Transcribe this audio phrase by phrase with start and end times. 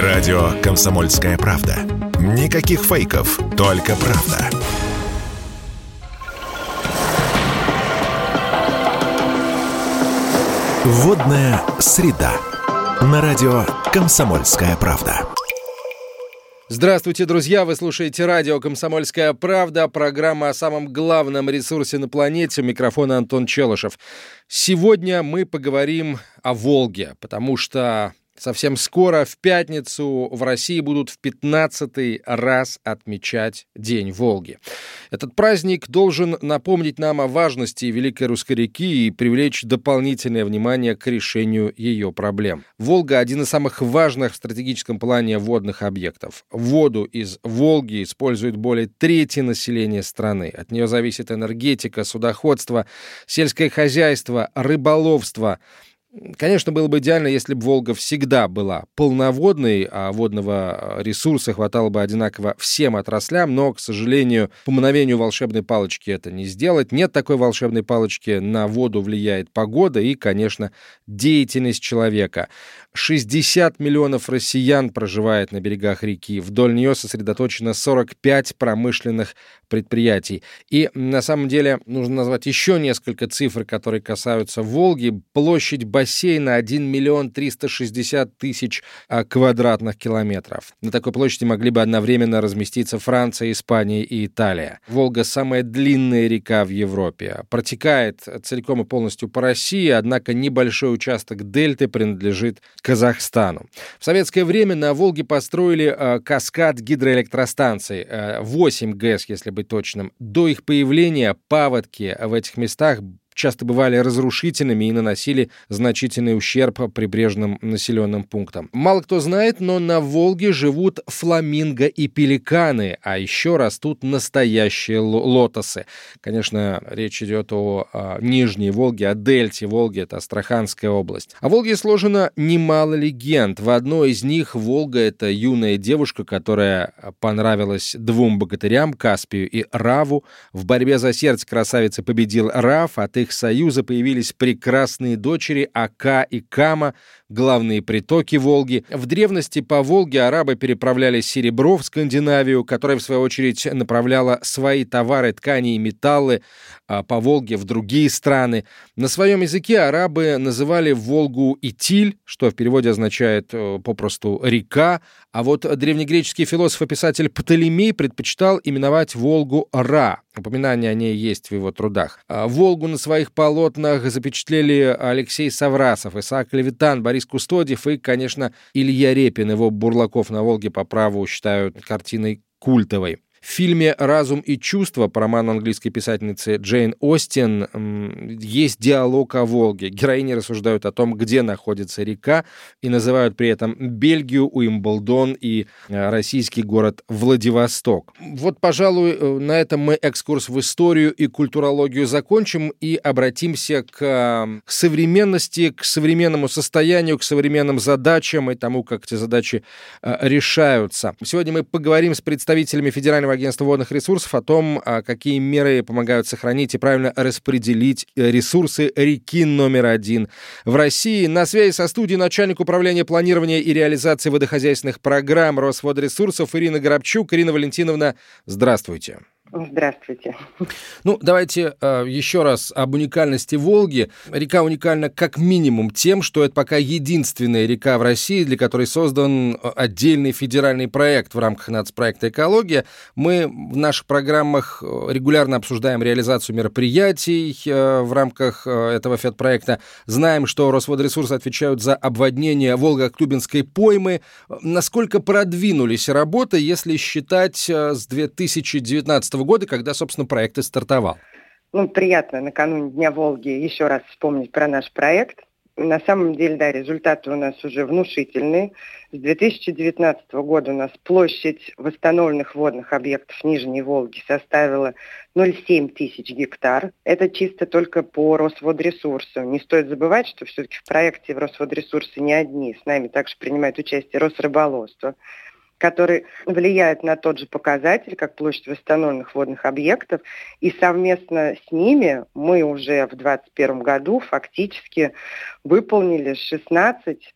[0.00, 1.76] Радио «Комсомольская правда».
[2.18, 4.48] Никаких фейков, только правда.
[10.84, 12.32] Водная среда.
[13.02, 15.28] На радио «Комсомольская правда».
[16.70, 17.66] Здравствуйте, друзья!
[17.66, 22.62] Вы слушаете радио «Комсомольская правда», программа о самом главном ресурсе на планете.
[22.62, 23.98] Микрофон Антон Челышев.
[24.48, 31.18] Сегодня мы поговорим о Волге, потому что Совсем скоро, в пятницу, в России будут в
[31.18, 34.58] 15 раз отмечать День Волги.
[35.12, 41.06] Этот праздник должен напомнить нам о важности Великой Русской реки и привлечь дополнительное внимание к
[41.06, 42.64] решению ее проблем.
[42.78, 46.44] Волга– один из самых важных в стратегическом плане водных объектов.
[46.50, 50.48] Воду из Волги использует более трети населения страны.
[50.48, 52.86] От нее зависит энергетика, судоходство,
[53.24, 55.60] сельское хозяйство, рыболовство–
[56.36, 62.02] Конечно, было бы идеально, если бы Волга всегда была полноводной, а водного ресурса хватало бы
[62.02, 66.92] одинаково всем отраслям, но, к сожалению, по мгновению волшебной палочки это не сделать.
[66.92, 70.72] Нет такой волшебной палочки, на воду влияет погода и, конечно,
[71.06, 72.50] деятельность человека.
[72.92, 76.40] 60 миллионов россиян проживает на берегах реки.
[76.40, 79.34] Вдоль нее сосредоточено 45 промышленных
[79.68, 80.42] предприятий.
[80.68, 85.22] И на самом деле нужно назвать еще несколько цифр, которые касаются Волги.
[85.32, 86.01] Площадь бассейна
[86.56, 90.72] 1 миллион 360 тысяч а, квадратных километров.
[90.80, 94.80] На такой площади могли бы одновременно разместиться Франция, Испания и Италия.
[94.88, 97.44] Волга самая длинная река в Европе.
[97.48, 103.66] Протекает целиком и полностью по России, однако небольшой участок дельты принадлежит Казахстану.
[103.98, 110.12] В советское время на Волге построили э, каскад гидроэлектростанций, э, 8 ГЭС, если быть точным.
[110.18, 113.00] До их появления паводки в этих местах
[113.34, 118.68] часто бывали разрушительными и наносили значительный ущерб прибрежным населенным пунктам.
[118.72, 125.86] Мало кто знает, но на Волге живут фламинго и пеликаны, а еще растут настоящие лотосы.
[126.20, 131.36] Конечно, речь идет о, о Нижней Волге, о дельте Волги, это Астраханская область.
[131.40, 133.60] О Волге сложено немало легенд.
[133.60, 140.24] В одной из них Волга— это юная девушка, которая понравилась двум богатырям, Каспию и Раву.
[140.52, 146.22] В борьбе за сердце красавицы победил Рав, а ты их союза появились прекрасные дочери Ака
[146.22, 146.94] и Кама,
[147.32, 148.84] главные притоки Волги.
[148.90, 154.84] В древности по Волге арабы переправляли серебро в Скандинавию, которая, в свою очередь, направляла свои
[154.84, 156.42] товары, ткани и металлы
[156.86, 158.64] а, по Волге в другие страны.
[158.96, 165.00] На своем языке арабы называли Волгу Итиль, что в переводе означает э, попросту «река»,
[165.32, 170.20] а вот древнегреческий философ и писатель Птолемей предпочитал именовать Волгу Ра.
[170.36, 172.20] Упоминание о ней есть в его трудах.
[172.28, 179.14] А, Волгу на своих полотнах запечатлели Алексей Саврасов, Исаак Левитан, Борис Кустодиев и, конечно, Илья
[179.14, 179.50] Репин.
[179.50, 183.18] Его «Бурлаков на Волге» по праву считают картиной культовой.
[183.42, 189.88] В фильме «Разум и чувства» по роману английской писательницы Джейн Остин есть диалог о Волге.
[189.88, 192.44] Героини рассуждают о том, где находится река,
[192.82, 198.14] и называют при этом Бельгию, Уимблдон и э, российский город Владивосток.
[198.20, 204.02] Вот, пожалуй, э, на этом мы экскурс в историю и культурологию закончим и обратимся к,
[204.02, 209.64] э, современности, к современному состоянию, к современным задачам и тому, как эти задачи
[210.00, 211.16] решаются.
[211.24, 215.82] Сегодня мы поговорим с представителями Федерального Федерального агентства водных ресурсов о том, а, какие меры
[215.82, 220.28] помогают сохранить и правильно распределить э, ресурсы реки номер один
[220.64, 221.26] в России.
[221.26, 227.32] На связи со студией начальник управления планирования и реализации водохозяйственных программ Росводресурсов Ирина Горобчук.
[227.32, 228.14] Ирина Валентиновна,
[228.46, 229.20] здравствуйте.
[229.52, 230.34] Здравствуйте.
[231.04, 234.10] Ну, давайте э, еще раз об уникальности Волги.
[234.30, 239.54] Река уникальна как минимум тем, что это пока единственная река в России, для которой создан
[239.54, 242.86] э, отдельный федеральный проект в рамках нацпроекта «Экология».
[243.14, 249.80] Мы в наших программах э, регулярно обсуждаем реализацию мероприятий э, в рамках э, этого федпроекта.
[250.06, 254.22] Знаем, что Росводресурсы отвечают за обводнение Волго-Клюбинской поймы.
[254.48, 261.18] Насколько продвинулись работы, если считать э, с 2019 года, когда, собственно, проект и стартовал.
[261.72, 265.40] Ну, приятно накануне Дня Волги еще раз вспомнить про наш проект.
[265.76, 268.72] На самом деле, да, результаты у нас уже внушительные.
[269.10, 274.92] С 2019 года у нас площадь восстановленных водных объектов Нижней Волги составила
[275.34, 276.92] 0,7 тысяч гектар.
[277.04, 279.40] Это чисто только по Росводресурсу.
[279.44, 282.76] Не стоит забывать, что все-таки в проекте в Росводресурсе не одни.
[282.80, 285.14] С нами также принимает участие Росрыболовство
[285.82, 290.20] который влияет на тот же показатель, как площадь восстановленных водных объектов.
[290.60, 295.12] И совместно с ними мы уже в 2021 году фактически
[295.64, 297.34] выполнили 16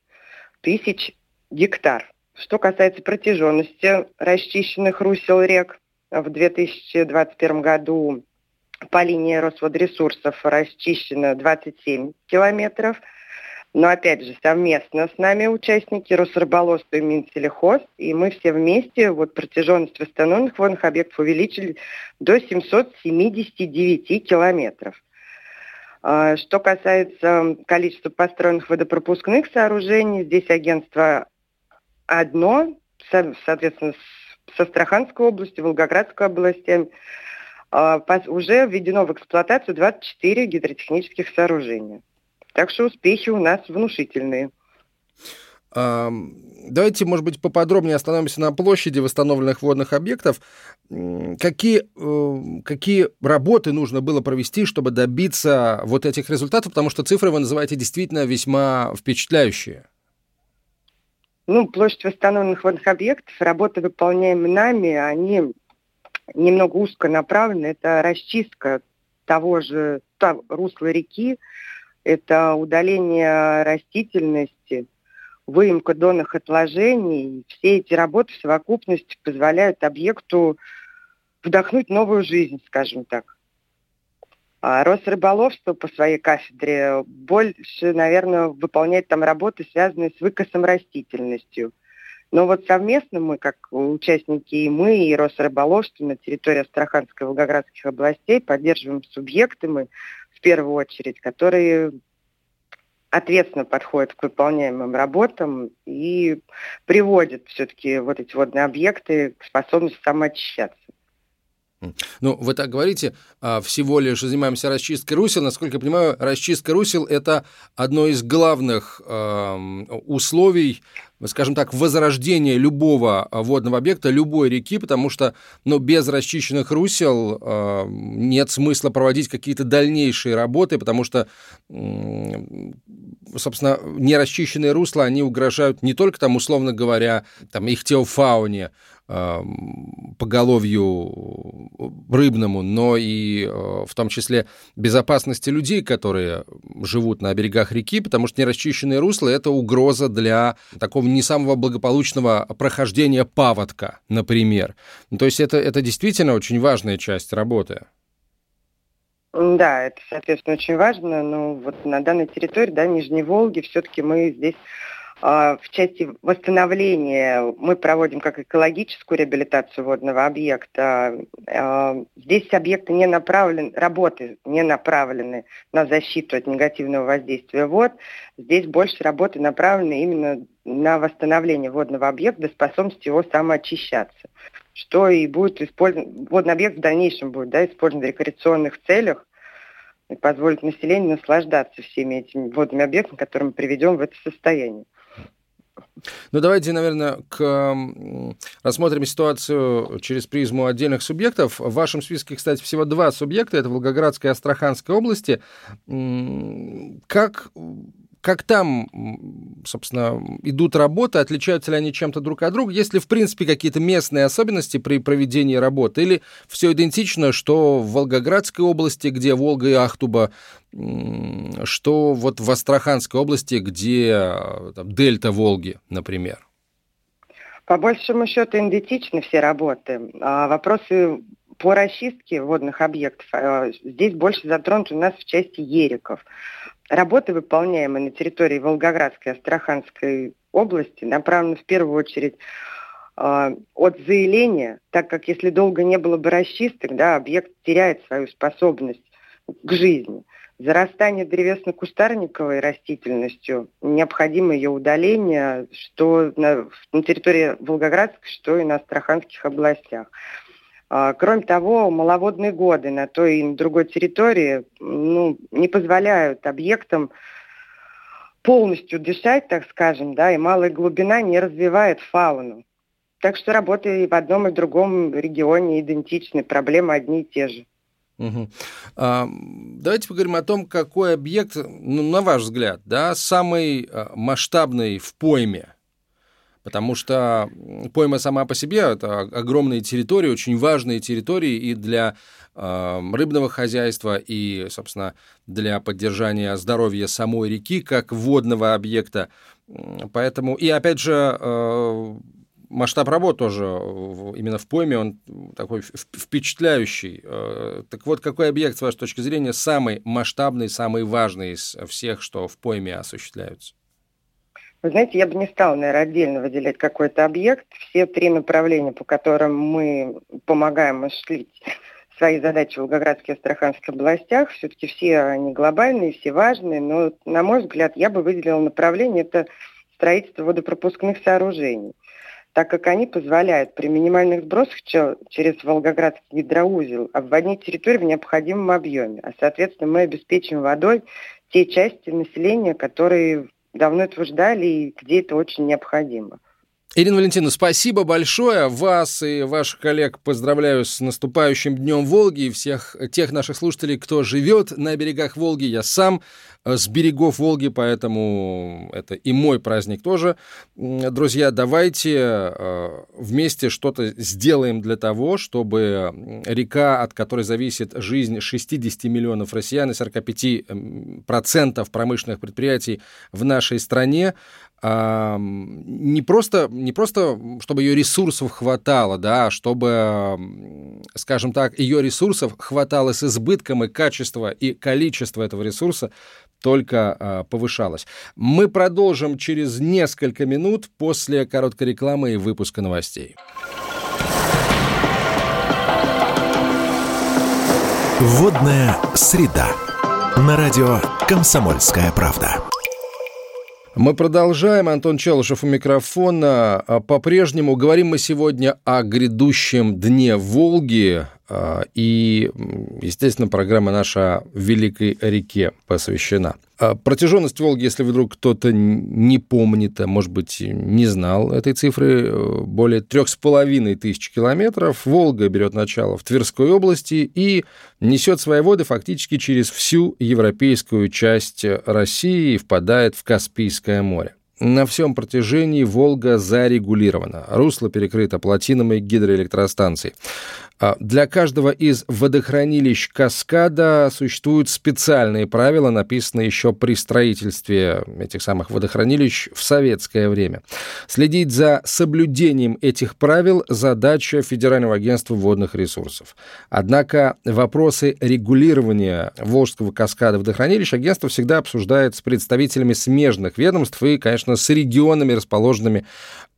[0.60, 1.16] тысяч
[1.50, 2.08] гектар.
[2.34, 5.81] Что касается протяженности расчищенных русел рек,
[6.12, 8.25] в 2021 году
[8.92, 12.96] по линии Росводресурсов расчищено 27 километров.
[13.74, 19.34] Но опять же, совместно с нами участники Росрыболовства и Минсельхоз, и мы все вместе вот
[19.34, 21.76] протяженность восстановленных водных объектов увеличили
[22.18, 24.94] до 779 километров.
[26.02, 31.26] А, что касается количества построенных водопропускных сооружений, здесь агентство
[32.06, 32.78] одно,
[33.10, 33.92] соответственно,
[34.54, 36.90] с Астраханской области, Волгоградской области,
[37.70, 42.02] а, уже введено в эксплуатацию 24 гидротехнических сооружения.
[42.56, 44.50] Так что успехи у нас внушительные.
[45.75, 50.41] Давайте, может быть, поподробнее остановимся на площади восстановленных водных объектов.
[50.88, 56.73] Какие, э, какие работы нужно было провести, чтобы добиться вот этих результатов?
[56.73, 59.85] Потому что цифры вы называете действительно весьма впечатляющие.
[61.47, 65.52] Ну, площадь восстановленных водных объектов, работы, выполняемые нами, они
[66.32, 67.67] немного узко направлены.
[67.67, 68.81] Это расчистка
[69.26, 70.00] того же
[70.49, 71.38] русла реки,
[72.06, 74.87] это удаление растительности,
[75.44, 77.44] выемка донных отложений.
[77.49, 80.56] Все эти работы в совокупности позволяют объекту
[81.43, 83.37] вдохнуть новую жизнь, скажем так.
[84.61, 91.73] А Росрыболовство по своей кафедре больше, наверное, выполняет там работы, связанные с выкосом растительностью.
[92.31, 97.85] Но вот совместно мы, как участники и мы, и Росрыболовство на территории Астраханской и Волгоградских
[97.87, 99.88] областей поддерживаем субъекты мы
[100.37, 101.93] в первую очередь, которые
[103.11, 106.41] ответственно подходят к выполняемым работам и
[106.85, 110.77] приводят все-таки вот эти водные объекты к способности самоочищаться.
[112.20, 115.43] Ну, вы так говорите, а, всего лишь занимаемся расчисткой русел.
[115.43, 117.44] Насколько я понимаю, расчистка русел– это
[117.75, 119.00] одно из главных
[120.06, 120.82] условий,
[121.26, 125.34] скажем так, возрождения любого водного объекта, любой реки, потому что
[125.64, 131.28] ну, без расчищенных русел нет смысла проводить какие-то дальнейшие работы, потому что,
[133.37, 138.70] собственно, нерасчищенные русла, они угрожают не только, там, условно говоря, там, их теофауне,
[140.19, 141.70] поголовью
[142.11, 143.49] рыбному, но и э,
[143.87, 146.44] в том числе безопасности людей, которые
[146.82, 152.47] живут на берегах реки, потому что нерасчищенные русла– это угроза для такого не самого благополучного
[152.58, 154.75] прохождения паводка, например.
[155.17, 157.87] То есть это, это действительно очень важная часть работы.
[159.32, 164.35] Да, это, соответственно, очень важно, но вот на данной территории, да, Нижней Волги, все-таки мы
[164.37, 164.55] здесь
[165.20, 171.18] в части восстановления мы проводим как экологическую реабилитацию водного объекта.
[171.46, 177.92] А, здесь объекты не направлены, работы не направлены на защиту от негативного воздействия вод.
[178.36, 184.28] Здесь больше работы направлены именно на восстановление водного объекта, способность его самоочищаться.
[184.74, 189.26] Что и будет использован, водный объект в дальнейшем будет да, использован в рекреационных целях,
[190.10, 194.84] и позволит населению наслаждаться всеми этими водными объектами, которые мы приведем в это состояние.
[196.32, 197.76] Ну, давайте, наверное, к...
[198.62, 201.58] рассмотрим ситуацию через призму отдельных субъектов.
[201.58, 203.56] В вашем списке, кстати, всего два субъекта.
[203.56, 205.43] Это Волгоградская и Астраханская области.
[207.06, 207.50] Как
[208.26, 208.88] как там,
[209.64, 213.78] собственно, идут работы, отличаются ли они чем-то друг от друга, есть ли, в принципе, какие-то
[213.78, 219.75] местные особенности при проведении работы, или все идентично, что в Волгоградской области, где Волга и
[219.75, 220.33] Ахтуба,
[221.62, 224.33] что вот в Астраханской области, где
[224.75, 226.45] там, дельта Волги, например?
[227.64, 230.11] По большему счету идентичны все работы.
[230.21, 231.21] А вопросы
[231.59, 236.25] по расчистке водных объектов а, здесь больше затронуты у нас в части ериков.
[236.88, 242.37] Работы, выполняемые на территории Волгоградской и Астраханской области, направлены в первую очередь
[243.16, 248.28] э, от заявления, так как если долго не было бы расчисток, да, объект теряет свою
[248.28, 249.02] способность
[249.64, 250.23] к жизни.
[250.59, 259.45] Зарастание древесно-кустарниковой растительностью, необходимо ее удаление, что на, на территории Волгоградской, что и на Астраханских
[259.45, 260.11] областях.
[260.88, 267.11] А, кроме того, маловодные годы на той и на другой территории ну, не позволяют объектам
[268.43, 272.64] полностью дышать, так скажем, да, и малая глубина не развивает фауну.
[273.21, 277.49] Так что работы и в одном, и в другом регионе идентичны, проблемы одни и те
[277.49, 277.66] же.
[278.19, 278.49] Угу.
[278.95, 284.99] А, давайте поговорим о том, какой объект, ну, на ваш взгляд, да, самый а, масштабный
[284.99, 285.75] в пойме
[286.66, 287.49] Потому что
[287.94, 292.16] пойма сама по себе– это огромные территории, очень важные территории и для
[292.56, 295.14] э, рыбного хозяйства, и, собственно,
[295.46, 299.28] для поддержания здоровья самой реки как водного объекта.
[300.12, 302.14] Поэтому, и опять же, э,
[302.68, 305.20] масштаб работ тоже именно в пойме, он
[305.54, 307.20] такой впечатляющий.
[307.23, 312.23] Э, так вот, какой объект, с вашей точки зрения, самый масштабный, самый важный из всех,
[312.23, 313.75] что в пойме осуществляются?
[314.83, 317.66] Вы знаете, я бы не стала, наверное, отдельно выделять какой-то объект.
[317.71, 321.49] Все три направления, по которым мы помогаем осуществить
[322.18, 327.42] свои задачи в Волгоградской и Астраханской областях, все-таки все они глобальные, все важные, но, на
[327.42, 329.47] мой взгляд, я бы выделила направление– это
[329.95, 331.92] строительство водопропускных сооружений
[332.56, 339.21] так как они позволяют при минимальных сбросах через Волгоградский гидроузел обводнить территорию в необходимом объеме,
[339.23, 341.02] а соответственно мы обеспечим водой
[341.50, 346.38] те части населения, которые давно этого ждали и где это очень необходимо.
[346.99, 348.69] Ирина Валентиновна, спасибо большое.
[348.69, 354.23] Вас и ваших коллег поздравляю с наступающим Днем Волги и всех тех наших слушателей, кто
[354.23, 355.65] живет на берегах Волги.
[355.65, 356.23] Я сам
[356.65, 360.37] э, с берегов Волги, поэтому это и мой праздник тоже.
[360.75, 369.05] Друзья, давайте э, вместе что-то сделаем для того, чтобы река, от которой зависит жизнь 60
[369.05, 374.33] миллионов россиян и 45% промышленных предприятий в нашей стране,
[374.83, 382.54] не просто, не просто, чтобы ее ресурсов хватало, да, а чтобы, скажем так, ее ресурсов
[382.59, 386.11] хватало с избытком, и качество, и количество этого ресурса
[386.62, 388.06] только а, повышалось.
[388.35, 393.37] Мы продолжим через несколько минут после короткой рекламы и выпуска новостей.
[398.21, 399.68] Водная среда.
[400.37, 402.75] На радио «Комсомольская правда».
[403.97, 404.91] Мы продолжаем.
[404.91, 406.85] Антон Челышев у микрофона.
[406.87, 411.26] А, по-прежнему говорим мы сегодня о грядущем дне Волги.
[411.49, 412.50] А, и,
[413.03, 416.57] естественно, программа наша «Великой реке» посвящена.
[416.79, 422.26] А, протяженность Волги, если вдруг кто-то не помнит, а может быть, не знал этой цифры,
[422.26, 425.07] э, более трех с половиной тысяч километров.
[425.07, 427.65] Волга берет начало в Тверской области и
[428.00, 434.35] несет свои воды фактически через всю европейскую часть России и впадает в Каспийское море.
[434.59, 437.45] На всем протяжении Волга зарегулирована.
[437.49, 440.15] Русло перекрыто плотинами гидроэлектростанций.
[440.78, 448.71] А для каждого из водохранилищ каскада существуют специальные правила, написанные еще при строительстве этих самых
[448.71, 450.62] водохранилищ в советское время.
[451.06, 456.37] Следить за соблюдением этих правил– задача Федерального агентства водных ресурсов.
[456.68, 464.56] Однако вопросы регулирования Волжского каскада водохранилищ агентство всегда обсуждает с представителями смежных ведомств и, конечно,
[464.56, 466.04] с регионами, расположенными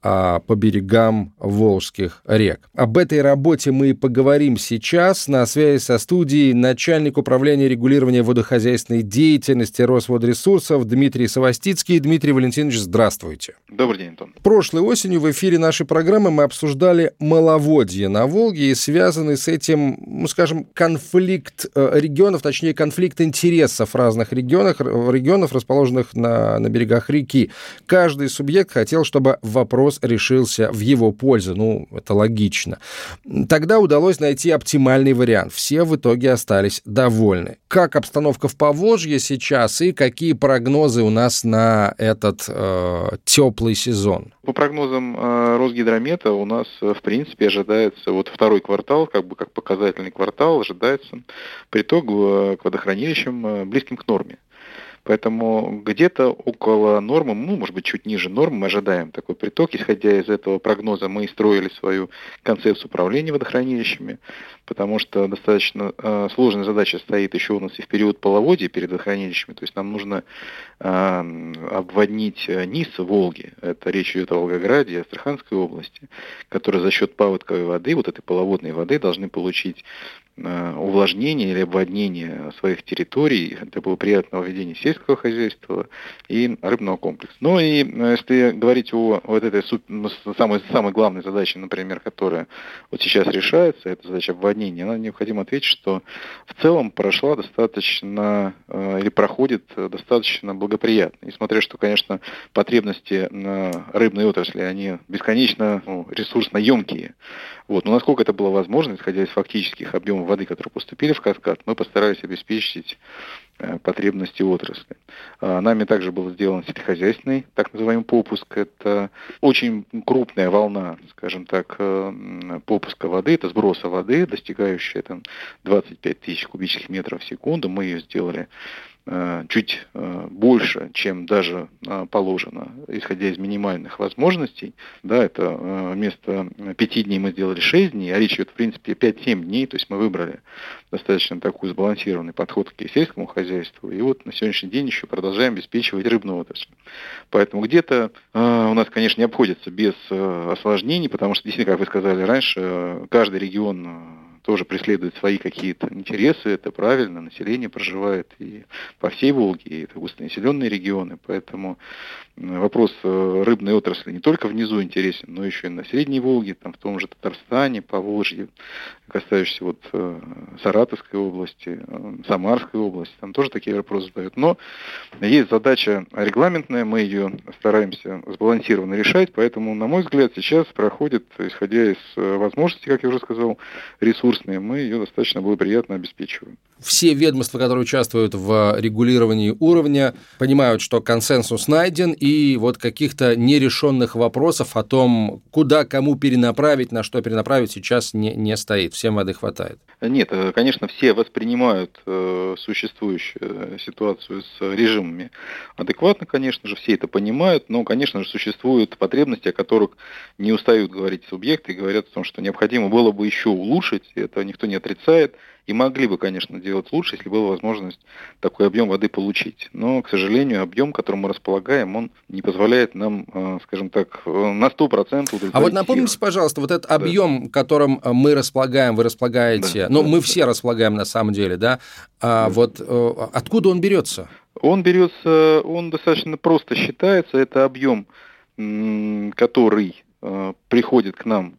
[0.01, 2.71] а, по берегам Волжских рек.
[2.75, 5.27] Об этой работе мы и поговорим сейчас.
[5.27, 11.99] На связи со студией начальник управления регулирования водохозяйственной деятельности Росводресурсов Дмитрий Савостицкий.
[11.99, 13.57] Дмитрий Валентинович, здравствуйте.
[13.69, 14.35] Добрый день, Антон.
[14.43, 19.99] Прошлой осенью в эфире нашей программы мы обсуждали маловодье на Волге и связанный с этим,
[20.07, 27.11] ну, скажем, конфликт э, регионов, точнее, конфликт интересов разных регионов, регионов расположенных на, на берегах
[27.11, 27.51] реки.
[27.87, 31.55] Каждый субъект хотел, чтобы вопрос вопрос решился в его пользу.
[31.57, 32.79] Ну, это логично.
[33.49, 35.53] Тогда удалось найти оптимальный вариант.
[35.53, 37.57] Все в итоге остались довольны.
[37.69, 44.33] Как обстановка в Поволжье сейчас и какие прогнозы у нас на этот э, теплый сезон?
[44.45, 49.37] По прогнозам э, Росгидромета у нас, э, в принципе, ожидается вот второй квартал, как бы
[49.37, 51.19] как показательный квартал, ожидается
[51.71, 54.39] приток э, к водохранилищам э, близким к норме.
[55.09, 59.75] Поэтому где-то около нормы, ну, может быть, чуть ниже нормы мы ожидаем такой приток.
[59.75, 62.11] Исходя из этого прогноза мы строили свою
[62.43, 64.19] концепцию управления водохранилищами,
[64.69, 68.91] потому что достаточно э, сложная задача стоит еще у нас и в период половодья перед
[68.91, 69.55] водохранилищами.
[69.55, 70.23] То есть нам нужно
[70.79, 73.53] э, обводнить э, низ Волги.
[73.63, 76.09] Это речь идет о Волгограде и Астраханской области,
[76.49, 79.85] которые за счет паводковой воды, вот этой половодной воды, должны получить
[80.41, 85.89] Э, увлажнения или обводнения своих территорий для благоприятного ведения сельского хозяйства
[86.29, 87.35] и рыбного комплекса.
[87.41, 92.47] Ну и э, если говорить о вот этой ну, самой, самой главной задаче, например, которая
[92.93, 96.03] вот сейчас решается, это задача обводнения, она необходимо ответить, что
[96.47, 101.27] в целом прошла достаточно э, или проходит достаточно благоприятно.
[101.27, 102.21] Несмотря что, конечно,
[102.53, 103.29] потребности
[103.93, 107.15] рыбной отрасли, они бесконечно ну, ресурсно емкие.
[107.69, 107.85] Вот.
[107.85, 111.75] Но насколько это было возможно, исходя из фактических объемов воды, которые поступили в каскад, мы
[111.75, 112.99] постарались обеспечить
[113.83, 114.97] потребности отрасли.
[115.41, 118.47] А, нами также был сделан сельскохозяйственный, так называемый попуск.
[118.57, 119.11] Это
[119.41, 125.23] очень крупная волна, скажем так, э, попуска воды, это сброса воды, достигающая там,
[125.65, 127.69] 25 тысяч кубических метров в секунду.
[127.69, 128.49] Мы ее сделали
[128.98, 128.98] Э,
[129.49, 134.75] чуть э, больше, чем даже э, положено, исходя из минимальных возможностей.
[135.03, 139.45] Да, это вместо пяти дней мы сделали шесть дней, а речь идет, в принципе, 5-7
[139.45, 140.41] дней, то есть мы выбрали
[140.91, 146.07] достаточно такой сбалансированный подход к сельскому хозяйству, и вот на сегодняшний день еще продолжаем обеспечивать
[146.07, 146.69] рыбную отрасль.
[147.31, 148.39] Поэтому где-то у
[148.75, 154.28] нас, конечно, не обходится без осложнений, потому что, действительно, как вы сказали раньше, каждый регион
[154.49, 158.65] тоже преследует свои какие-то интересы, это правильно, население проживает и
[158.99, 161.77] по всей Волге, и это густонаселенные регионы, поэтому
[162.39, 166.73] вопрос э, рыбной отрасли не только внизу интересен, но еще и на Средней Волге, там,
[166.73, 168.49] в том же Татарстане, по Волжье,
[169.09, 170.21] касающиеся вот э,
[170.63, 174.39] Саратовской области, э, Самарской области, там тоже такие вопросы задают.
[174.39, 174.57] Но
[175.21, 181.93] есть задача регламентная, мы ее стараемся сбалансированно решать, поэтому, на мой взгляд, сейчас проходит, исходя
[181.93, 183.59] из возможностей, как я уже сказал,
[184.39, 186.59] ресурсные, мы ее достаточно благоприятно обеспечиваем.
[186.79, 194.15] Все ведомства, которые участвуют в регулировании уровня, понимают, что консенсус найден, и вот каких-то нерешенных
[194.15, 198.95] вопросов о том, куда кому перенаправить, на что перенаправить, сейчас не, не стоит.
[198.95, 199.79] Всем воды хватает.
[200.01, 205.33] Нет, э, конечно, все воспринимают э, существующую ситуацию с режимами
[205.77, 209.91] адекватно, конечно же, все это понимают, но, конечно же, существуют потребности, о которых
[210.39, 214.45] не устают говорить субъекты, и говорят о том, что необходимо было бы еще улучшить, это
[214.45, 215.35] никто не отрицает,
[215.69, 218.01] и могли бы, конечно, делать лучше, если была возможность
[218.41, 219.69] такой объем воды получить.
[219.75, 224.31] Но, к сожалению, объем, которым мы располагаем, он не позволяет нам, э, скажем так, э,
[224.31, 225.55] на 100% удовлетворить.
[225.55, 226.21] А вот напомните, всех.
[226.21, 226.95] пожалуйста, вот этот да.
[226.95, 230.23] объем, которым э, мы располагаем, вы располагаете, да, ну, да, мы да.
[230.23, 231.81] все располагаем на самом деле, да,
[232.19, 232.49] а да.
[232.49, 232.81] вот
[233.35, 234.31] откуда он берется?
[234.63, 238.07] Он берется, он достаточно просто считается, это объем,
[239.37, 240.03] который
[240.69, 241.58] приходит к нам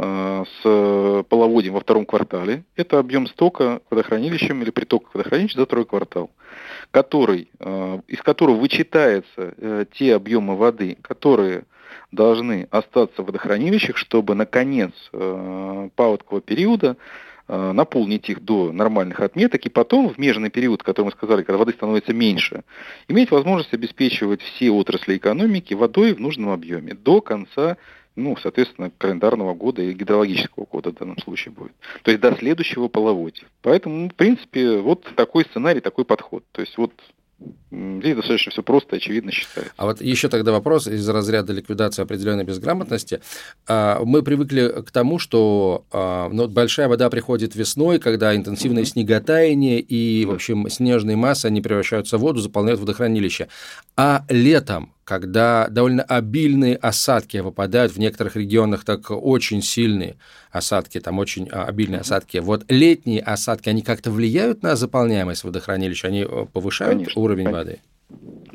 [0.00, 2.64] с половодьем во втором квартале.
[2.74, 6.30] Это объем стока водохранилищем или притока водохранилища за второй квартал,
[6.90, 11.64] который, э, из которого вычитаются э, те объемы воды, которые
[12.12, 16.96] должны остаться в водохранилищах, чтобы на конец паводкового периода
[17.46, 21.72] наполнить их до нормальных отметок, и потом в межный период, который мы сказали, когда воды
[21.72, 22.62] становится меньше,
[23.08, 27.76] иметь возможность обеспечивать все отрасли экономики водой в нужном объеме до конца
[28.22, 31.72] ну, соответственно, календарного года и гидрологического года в данном случае будет.
[32.02, 33.44] То есть до следующего половодья.
[33.62, 36.44] Поэтому, в принципе, вот такой сценарий, такой подход.
[36.52, 36.92] То есть вот
[37.72, 39.72] Здесь достаточно все просто, очевидно считается.
[39.76, 43.20] А вот еще тогда вопрос из разряда ликвидации определенной безграмотности.
[43.66, 49.80] А, мы привыкли к тому, что а, ну, большая вода приходит весной, когда интенсивное снеготаяние
[49.80, 53.48] и, в общем, снежные массы, они превращаются в воду, заполняют водохранилище.
[53.96, 60.14] А летом когда довольно обильные осадки выпадают в некоторых регионах, так очень сильные
[60.52, 62.38] осадки, там очень а, обильные осадки.
[62.38, 66.06] Вот летние осадки, они как-то влияют на заполняемость водохранилища?
[66.06, 67.58] Они э, повышают конечно, уровень конечно.
[67.58, 67.80] воды?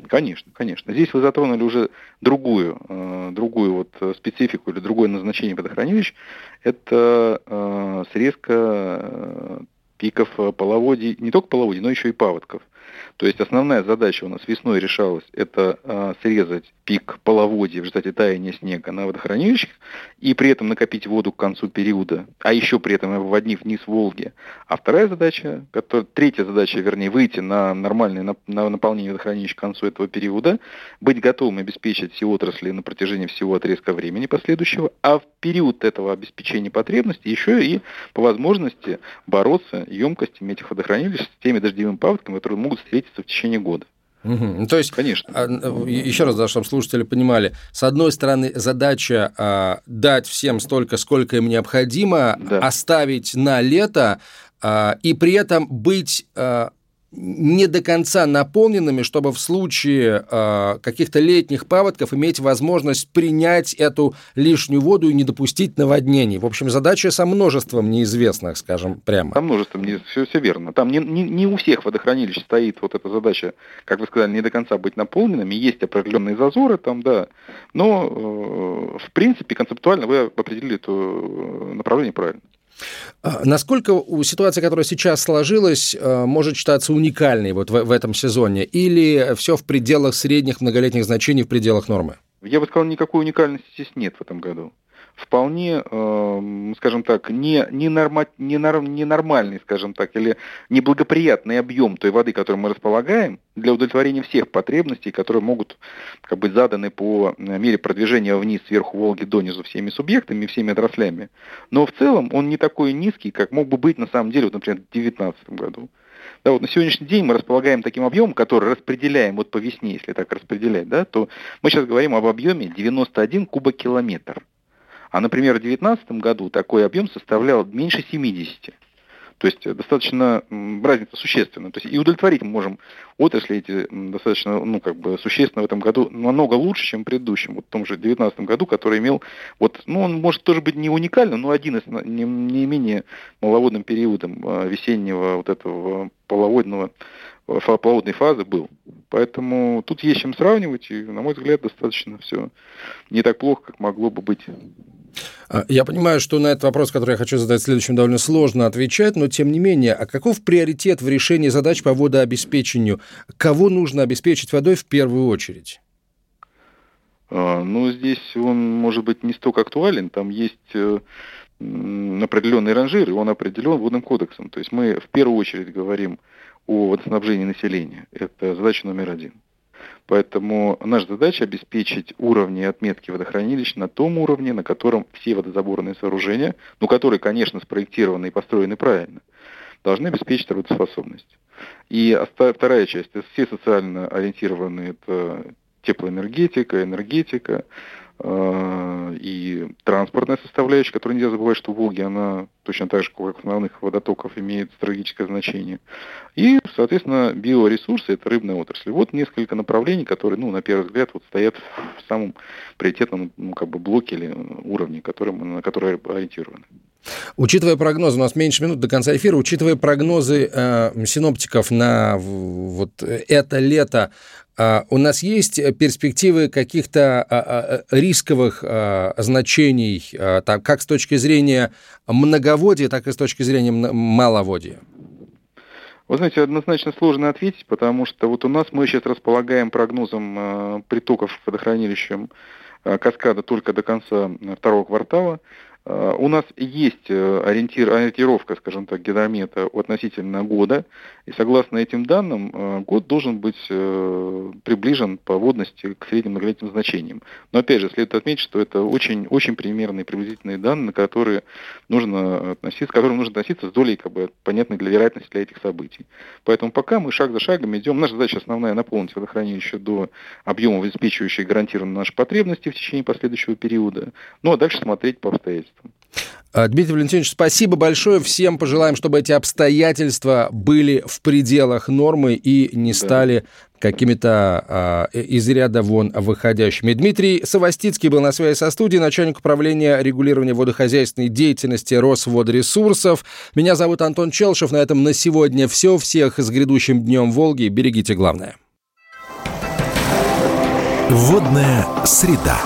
[0.08, 0.94] Конечно, конечно.
[0.94, 1.90] Здесь вы затронули уже
[2.22, 6.14] другую, э, другую вот э, специфику или другое назначение водохранилищ.
[6.62, 9.60] Это срезка
[9.98, 12.62] пиков половодий, не только половодий, но еще и паводков.
[13.16, 18.12] То есть основная задача у нас весной решалась это э, срезать пик половодья в результате
[18.12, 19.70] таяния снега на водохранилищах
[20.20, 24.32] и при этом накопить воду к концу периода, а еще при этом обводнив вниз Волги.
[24.66, 29.58] А вторая задача, которая, третья задача, вернее, выйти на нормальное на, на наполнение водохранилищ к
[29.58, 30.60] концу этого периода,
[31.00, 36.12] быть готовым обеспечить все отрасли на протяжении всего отрезка времени последующего, а в период этого
[36.12, 37.80] обеспечения потребностей еще и
[38.12, 43.60] по возможности бороться емкостями этих водохранилищ с теми дождевыми паводками, которые могут встретиться в течение
[43.60, 43.86] года.
[44.24, 44.66] Угу.
[44.66, 45.32] То есть, Конечно.
[45.34, 45.46] А,
[45.86, 51.36] еще раз, да, чтобы слушатели понимали, с одной стороны, задача а, дать всем столько, сколько
[51.36, 52.58] им необходимо, да.
[52.58, 54.20] оставить на лето,
[54.60, 56.70] а, и при этом быть а,
[57.16, 64.14] не до конца наполненными, чтобы в случае э, каких-то летних паводков иметь возможность принять эту
[64.34, 66.38] лишнюю воду и не допустить наводнений.
[66.38, 69.32] В общем, задача со множеством неизвестных, скажем прямо.
[69.32, 70.72] Со множеством, все, все верно.
[70.72, 74.42] Там не, не, не у всех водохранилищ стоит вот эта задача, как вы сказали, не
[74.42, 75.54] до конца быть наполненными.
[75.54, 77.28] Есть определенные зазоры там, да.
[77.72, 82.40] Но, э, в принципе, концептуально вы определили это э, направление правильно.
[83.22, 88.64] А насколько ситуация, которая сейчас сложилась, э, может считаться уникальной вот в, в этом сезоне?
[88.64, 92.16] Или все в пределах средних многолетних значений, в пределах нормы?
[92.42, 94.72] Я бы сказал, никакой уникальности здесь нет в этом году
[95.16, 100.36] вполне, э, скажем так, не, не, норма, не, норм, не нормальный, скажем так, или
[100.68, 105.78] неблагоприятный объем той воды, которую мы располагаем, для удовлетворения всех потребностей, которые могут
[106.20, 111.30] как быть заданы по мере продвижения вниз, сверху Волги донизу всеми субъектами, всеми отраслями.
[111.70, 114.54] Но в целом он не такой низкий, как мог бы быть на самом деле, вот,
[114.54, 115.88] например, в 2019 году.
[116.44, 120.12] Да, вот на сегодняшний день мы располагаем таким объемом, который распределяем вот по весне, если
[120.12, 121.28] так распределять, да, то
[121.62, 124.44] мы сейчас говорим об объеме 91 кубокилометр.
[125.16, 128.74] А, например, в 2019 году такой объем составлял меньше 70.
[129.38, 131.70] То есть достаточно разница существенная.
[131.70, 132.78] То есть и удовлетворить мы можем
[133.16, 137.54] отрасли эти достаточно, ну, как бы существенно в этом году намного лучше, чем в предыдущем,
[137.54, 139.22] вот в том же 2019 году, который имел,
[139.58, 143.04] вот, ну, он может тоже быть не уникальным, но один из не, не менее
[143.40, 146.90] маловодным периодом а, весеннего вот этого половодного
[147.46, 148.68] половодной фазы был.
[149.08, 152.50] Поэтому тут есть чем сравнивать, и, на мой взгляд, достаточно все
[153.10, 154.40] не так плохо, как могло бы быть.
[155.48, 159.16] А, я понимаю, что на этот вопрос, который я хочу задать следующим, довольно сложно отвечать,
[159.16, 163.00] но тем не менее, а каков приоритет в решении задач по водообеспечению?
[163.36, 165.80] Кого нужно обеспечить водой в первую очередь?
[167.30, 170.98] А, ну, здесь он может быть не столько актуален, там есть э,
[171.60, 174.50] определенный ранжир, и он определен водным кодексом.
[174.50, 176.18] То есть мы в первую очередь говорим
[176.66, 178.06] о водоснабжении населения.
[178.12, 179.32] Это задача номер один.
[180.06, 186.54] Поэтому наша задача обеспечить уровни отметки водохранилищ на том уровне, на котором все водозаборные сооружения,
[186.80, 189.20] ну, которые, конечно, спроектированы и построены правильно,
[189.82, 191.38] должны обеспечить работоспособность.
[191.88, 197.64] И вторая часть, это все социально ориентированные, это теплоэнергетика, энергетика,
[198.24, 203.82] и транспортная составляющая, которую нельзя забывать, что в Волге она точно так же, как основных
[203.82, 205.80] водотоков, имеет стратегическое значение.
[206.34, 208.90] И, соответственно, биоресурсы– это рыбная отрасль.
[208.90, 212.34] Вот несколько направлений, которые, ну, на первый взгляд, вот стоят в самом
[212.76, 216.64] приоритетном ну, как бы блоке или уровне, который мы, на который ориентированы.
[217.36, 223.02] Учитывая прогнозы, у нас меньше минут до конца эфира, учитывая прогнозы э, синоптиков на вот
[223.02, 227.42] это лето, э, у нас есть перспективы каких-то э,
[227.90, 231.72] э, рисковых э, значений, э, как с точки зрения
[232.06, 234.78] многоводия, так и с точки зрения маловодия?
[236.08, 240.82] Вы знаете, однозначно сложно ответить, потому что вот у нас мы сейчас располагаем прогнозом э,
[240.88, 242.30] притоков водохранилищем
[242.84, 245.40] э, каскада только до конца второго квартала.
[245.86, 250.84] Э, у нас есть э, ориентир, ориентировка, скажем так, гидромета относительно года,
[251.26, 257.22] и согласно этим данным, э, год должен быть приближен по водности к средним многолетним значениям.
[257.52, 261.44] Но опять же, следует отметить, что это очень, очень примерные приблизительные данные, которые
[261.88, 265.58] нужно относиться, к которым нужно относиться с долей как бы, понятной для вероятности для этих
[265.58, 266.06] событий.
[266.44, 270.10] Поэтому пока мы шаг за шагом идем, наша задача основная наполнить водохранилище до
[270.44, 275.75] объемов, обеспечивающих гарантированно наши потребности в течение последующего периода, ну а дальше смотреть по обстоятельствам.
[276.56, 278.18] А, Дмитрий Валентинович, спасибо большое.
[278.18, 283.44] Всем пожелаем, чтобы эти обстоятельства были в пределах нормы и не стали
[283.78, 286.94] какими-то а, из ряда вон выходящими.
[286.94, 293.26] Дмитрий Савостицкий был на связи со студией, начальник управления регулирования водохозяйственной деятельности Росводресурсов.
[293.54, 294.72] Меня зовут Антон Челшев.
[294.72, 295.98] На этом на сегодня все.
[295.98, 297.68] Всех с грядущим днем Волги.
[297.68, 298.56] Берегите главное.
[301.10, 302.58] Водная среда.